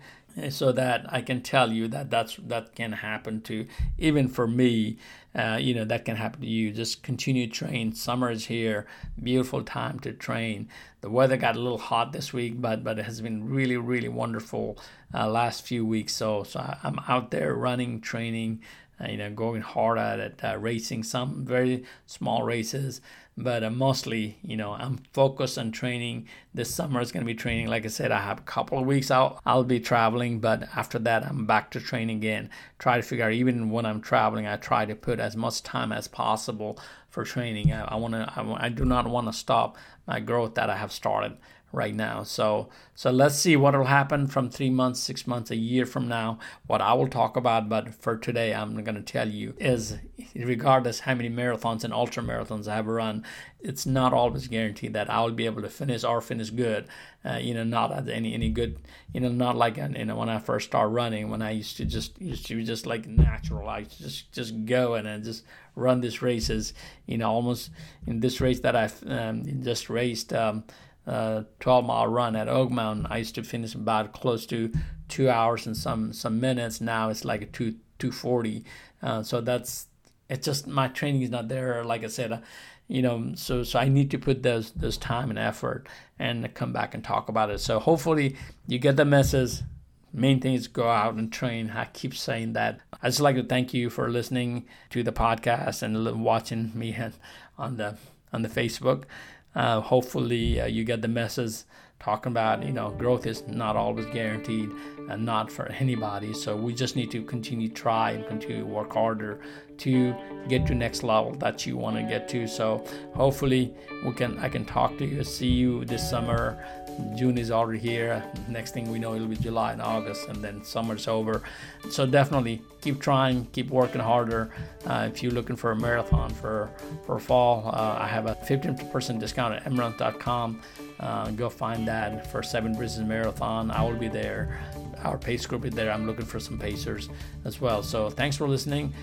so 0.49 0.71
that 0.71 1.05
I 1.13 1.21
can 1.21 1.41
tell 1.41 1.71
you 1.71 1.87
that 1.89 2.09
that's 2.09 2.35
that 2.37 2.75
can 2.75 2.91
happen 2.91 3.41
to 3.41 3.67
even 3.97 4.27
for 4.27 4.47
me. 4.47 4.97
Uh, 5.35 5.57
you 5.59 5.73
know 5.73 5.83
that 5.83 6.05
can 6.05 6.15
happen 6.15 6.41
to 6.41 6.47
you. 6.47 6.71
Just 6.71 7.03
continue 7.03 7.47
train. 7.47 7.93
Summer 7.93 8.31
is 8.31 8.45
here. 8.45 8.87
Beautiful 9.21 9.63
time 9.63 9.99
to 9.99 10.13
train. 10.13 10.69
The 11.01 11.09
weather 11.09 11.35
got 11.35 11.55
a 11.55 11.59
little 11.59 11.77
hot 11.77 12.13
this 12.13 12.31
week, 12.31 12.61
but 12.61 12.83
but 12.83 12.99
it 12.99 13.05
has 13.05 13.19
been 13.21 13.49
really 13.49 13.77
really 13.77 14.07
wonderful 14.07 14.77
uh, 15.13 15.27
last 15.27 15.65
few 15.65 15.85
weeks. 15.85 16.13
So 16.13 16.43
so 16.43 16.77
I'm 16.83 16.99
out 17.07 17.31
there 17.31 17.53
running, 17.53 18.01
training. 18.01 18.61
Uh, 18.97 19.09
you 19.09 19.17
know, 19.17 19.29
going 19.29 19.61
hard 19.61 19.97
at 19.97 20.21
it, 20.21 20.39
uh, 20.41 20.57
racing 20.57 21.03
some 21.03 21.43
very 21.43 21.83
small 22.05 22.43
races 22.43 23.01
but 23.37 23.63
uh, 23.63 23.69
mostly 23.69 24.37
you 24.41 24.55
know 24.55 24.71
i'm 24.73 24.97
focused 25.13 25.57
on 25.57 25.71
training. 25.71 26.27
This 26.53 26.73
summer 26.73 27.01
is 27.01 27.11
going 27.11 27.21
to 27.21 27.25
be 27.25 27.35
training. 27.35 27.67
Like 27.67 27.85
i 27.85 27.89
said 27.89 28.11
i 28.11 28.21
have 28.21 28.39
a 28.39 28.43
couple 28.43 28.79
of 28.79 28.85
weeks 28.85 29.11
out. 29.11 29.39
I'll 29.45 29.63
be 29.63 29.79
traveling 29.79 30.39
but 30.39 30.63
after 30.75 30.99
that 30.99 31.25
i'm 31.25 31.45
back 31.45 31.71
to 31.71 31.79
training 31.79 32.17
again. 32.17 32.49
Try 32.79 32.97
to 32.97 33.03
figure 33.03 33.25
out 33.25 33.33
even 33.33 33.69
when 33.69 33.85
i'm 33.85 34.01
traveling 34.01 34.47
i 34.47 34.55
try 34.55 34.85
to 34.85 34.95
put 34.95 35.19
as 35.19 35.35
much 35.35 35.63
time 35.63 35.91
as 35.91 36.07
possible 36.07 36.79
for 37.09 37.23
training. 37.23 37.73
I, 37.73 37.83
I 37.85 37.95
want 37.95 38.13
to 38.13 38.31
I, 38.35 38.65
I 38.65 38.69
do 38.69 38.85
not 38.85 39.07
want 39.07 39.27
to 39.27 39.33
stop 39.33 39.77
my 40.07 40.19
growth 40.19 40.55
that 40.55 40.69
i 40.69 40.77
have 40.77 40.91
started 40.91 41.37
right 41.75 41.93
now. 41.93 42.23
So 42.23 42.69
so 42.95 43.11
let's 43.11 43.35
see 43.35 43.55
what 43.57 43.77
will 43.77 43.85
happen 43.85 44.27
from 44.27 44.49
three 44.49 44.69
months, 44.69 44.99
six 44.99 45.27
months, 45.27 45.51
a 45.51 45.55
year 45.55 45.85
from 45.85 46.07
now. 46.07 46.39
What 46.65 46.81
I 46.81 46.93
will 46.93 47.09
talk 47.09 47.35
about, 47.35 47.67
but 47.67 47.93
for 47.93 48.17
today, 48.17 48.53
I'm 48.53 48.81
going 48.83 48.95
to 48.95 49.01
tell 49.01 49.27
you 49.29 49.53
is 49.59 49.97
regardless 50.33 51.01
how 51.01 51.13
many 51.15 51.29
marathons 51.29 51.83
and 51.83 51.93
ultra 51.93 52.23
marathons 52.23 52.67
I 52.67 52.75
have 52.75 52.87
run, 52.87 53.24
it's 53.59 53.85
not 53.85 54.13
always 54.13 54.47
guaranteed 54.47 54.93
that 54.93 55.09
I 55.09 55.21
will 55.21 55.31
be 55.31 55.45
able 55.45 55.61
to 55.61 55.69
finish 55.69 56.03
or 56.03 56.21
finish 56.21 56.49
good. 56.49 56.87
Uh, 57.23 57.37
you 57.37 57.53
know, 57.53 57.63
not 57.63 57.91
at 57.91 58.07
any 58.07 58.33
any 58.33 58.49
good. 58.49 58.77
You 59.13 59.21
know, 59.21 59.29
not 59.29 59.55
like 59.55 59.77
you 59.77 60.05
know 60.05 60.15
when 60.15 60.29
I 60.29 60.39
first 60.39 60.67
started 60.67 60.89
running, 60.89 61.29
when 61.29 61.41
I 61.41 61.51
used 61.51 61.77
to 61.77 61.85
just 61.85 62.19
used 62.21 62.45
to 62.47 62.63
just 62.63 62.85
like 62.85 63.07
natural. 63.07 63.67
I 63.69 63.83
just 63.83 64.31
just 64.31 64.65
go 64.65 64.95
and 64.95 65.07
then 65.07 65.23
just 65.23 65.43
run 65.75 66.01
these 66.01 66.21
races. 66.21 66.73
You 67.05 67.17
know, 67.17 67.31
almost 67.31 67.71
in 68.05 68.19
this 68.19 68.41
race 68.41 68.59
that 68.61 68.75
I've 68.75 69.03
um, 69.07 69.43
just 69.63 69.89
raced. 69.89 70.33
Um, 70.33 70.63
uh, 71.07 71.43
12 71.59 71.85
mile 71.85 72.07
run 72.07 72.35
at 72.35 72.47
Oak 72.47 72.71
Mountain, 72.71 73.05
I 73.11 73.17
used 73.17 73.35
to 73.35 73.43
finish 73.43 73.75
about 73.75 74.11
close 74.11 74.47
to 74.47 74.73
two 75.07 75.29
hours 75.29 75.67
and 75.67 75.77
some 75.77 76.13
some 76.13 76.39
minutes. 76.39 76.81
Now 76.81 77.09
it's 77.09 77.23
like 77.23 77.43
a 77.43 77.45
two 77.45 77.75
240. 77.99 78.63
Uh, 79.01 79.23
so 79.23 79.41
that's 79.41 79.87
it's 80.29 80.45
just 80.45 80.67
my 80.67 80.87
training 80.87 81.21
is 81.21 81.29
not 81.29 81.47
there. 81.47 81.83
Like 81.83 82.03
I 82.03 82.07
said, 82.07 82.31
uh, 82.31 82.39
you 82.87 83.01
know, 83.01 83.31
so 83.35 83.63
so 83.63 83.79
I 83.79 83.87
need 83.87 84.11
to 84.11 84.19
put 84.19 84.43
those 84.43 84.71
those 84.71 84.97
time 84.97 85.29
and 85.29 85.39
effort 85.39 85.87
and 86.19 86.53
come 86.53 86.71
back 86.71 86.93
and 86.93 87.03
talk 87.03 87.29
about 87.29 87.49
it. 87.49 87.59
So 87.59 87.79
hopefully 87.79 88.35
you 88.67 88.79
get 88.79 88.95
the 88.95 89.05
message. 89.05 89.61
Main 90.13 90.39
thing 90.39 90.53
is 90.53 90.67
go 90.67 90.87
out 90.87 91.15
and 91.15 91.31
train. 91.31 91.71
I 91.71 91.85
keep 91.85 92.15
saying 92.15 92.53
that. 92.53 92.79
I 93.01 93.09
just 93.09 93.19
like 93.19 93.35
to 93.35 93.43
thank 93.43 93.73
you 93.73 93.89
for 93.89 94.09
listening 94.09 94.65
to 94.91 95.03
the 95.03 95.11
podcast 95.11 95.81
and 95.81 96.23
watching 96.23 96.71
me 96.73 96.97
on 97.57 97.77
the 97.77 97.97
on 98.31 98.43
the 98.43 98.49
Facebook. 98.49 99.03
Uh, 99.55 99.81
hopefully, 99.81 100.59
uh, 100.59 100.65
you 100.65 100.83
get 100.83 101.01
the 101.01 101.07
message 101.07 101.63
talking 101.99 102.31
about 102.31 102.63
you 102.63 102.73
know 102.73 102.91
growth 102.91 103.25
is 103.25 103.47
not 103.47 103.75
always 103.75 104.05
guaranteed 104.07 104.69
and 105.09 105.25
not 105.25 105.51
for 105.51 105.67
anybody. 105.67 106.33
So 106.33 106.55
we 106.55 106.73
just 106.73 106.95
need 106.95 107.09
to 107.11 107.23
continue 107.23 107.69
try 107.69 108.11
and 108.11 108.27
continue 108.27 108.65
work 108.65 108.93
harder 108.93 109.39
to 109.77 110.15
get 110.47 110.65
to 110.67 110.75
next 110.75 111.03
level 111.03 111.33
that 111.35 111.65
you 111.65 111.77
want 111.77 111.95
to 111.95 112.03
get 112.03 112.27
to. 112.29 112.47
So 112.47 112.85
hopefully 113.13 113.73
we 114.05 114.13
can 114.13 114.37
i 114.39 114.49
can 114.49 114.65
talk 114.65 114.97
to 114.97 115.05
you 115.05 115.23
see 115.23 115.47
you 115.47 115.85
this 115.85 116.07
summer 116.07 116.63
June 117.15 117.37
is 117.37 117.51
already 117.51 117.79
here. 117.79 118.23
Next 118.47 118.71
thing 118.71 118.91
we 118.91 118.99
know, 118.99 119.15
it'll 119.15 119.27
be 119.27 119.35
July 119.35 119.73
and 119.73 119.81
August, 119.81 120.27
and 120.27 120.43
then 120.43 120.63
summer's 120.63 121.07
over. 121.07 121.41
So 121.89 122.05
definitely 122.05 122.61
keep 122.81 122.99
trying, 123.01 123.45
keep 123.47 123.69
working 123.69 124.01
harder. 124.01 124.51
Uh, 124.85 125.09
if 125.11 125.23
you're 125.23 125.31
looking 125.31 125.55
for 125.55 125.71
a 125.71 125.75
marathon 125.75 126.29
for 126.29 126.69
for 127.05 127.19
fall, 127.19 127.69
uh, 127.73 127.97
I 127.99 128.07
have 128.07 128.27
a 128.27 128.35
15% 128.35 129.19
discount 129.19 129.55
at 129.55 129.65
mruns.com. 129.65 130.61
Uh, 130.99 131.31
go 131.31 131.49
find 131.49 131.87
that 131.87 132.31
for 132.31 132.41
Seven 132.41 132.73
Bridges 132.73 132.99
Marathon. 132.99 133.71
I 133.71 133.83
will 133.83 133.97
be 133.97 134.07
there. 134.07 134.59
Our 135.03 135.17
pace 135.17 135.45
group 135.45 135.65
is 135.65 135.73
there. 135.73 135.91
I'm 135.91 136.07
looking 136.07 136.25
for 136.25 136.39
some 136.39 136.57
pacers 136.57 137.09
as 137.43 137.59
well. 137.59 137.83
So 137.83 138.09
thanks 138.09 138.37
for 138.37 138.47
listening. 138.47 138.93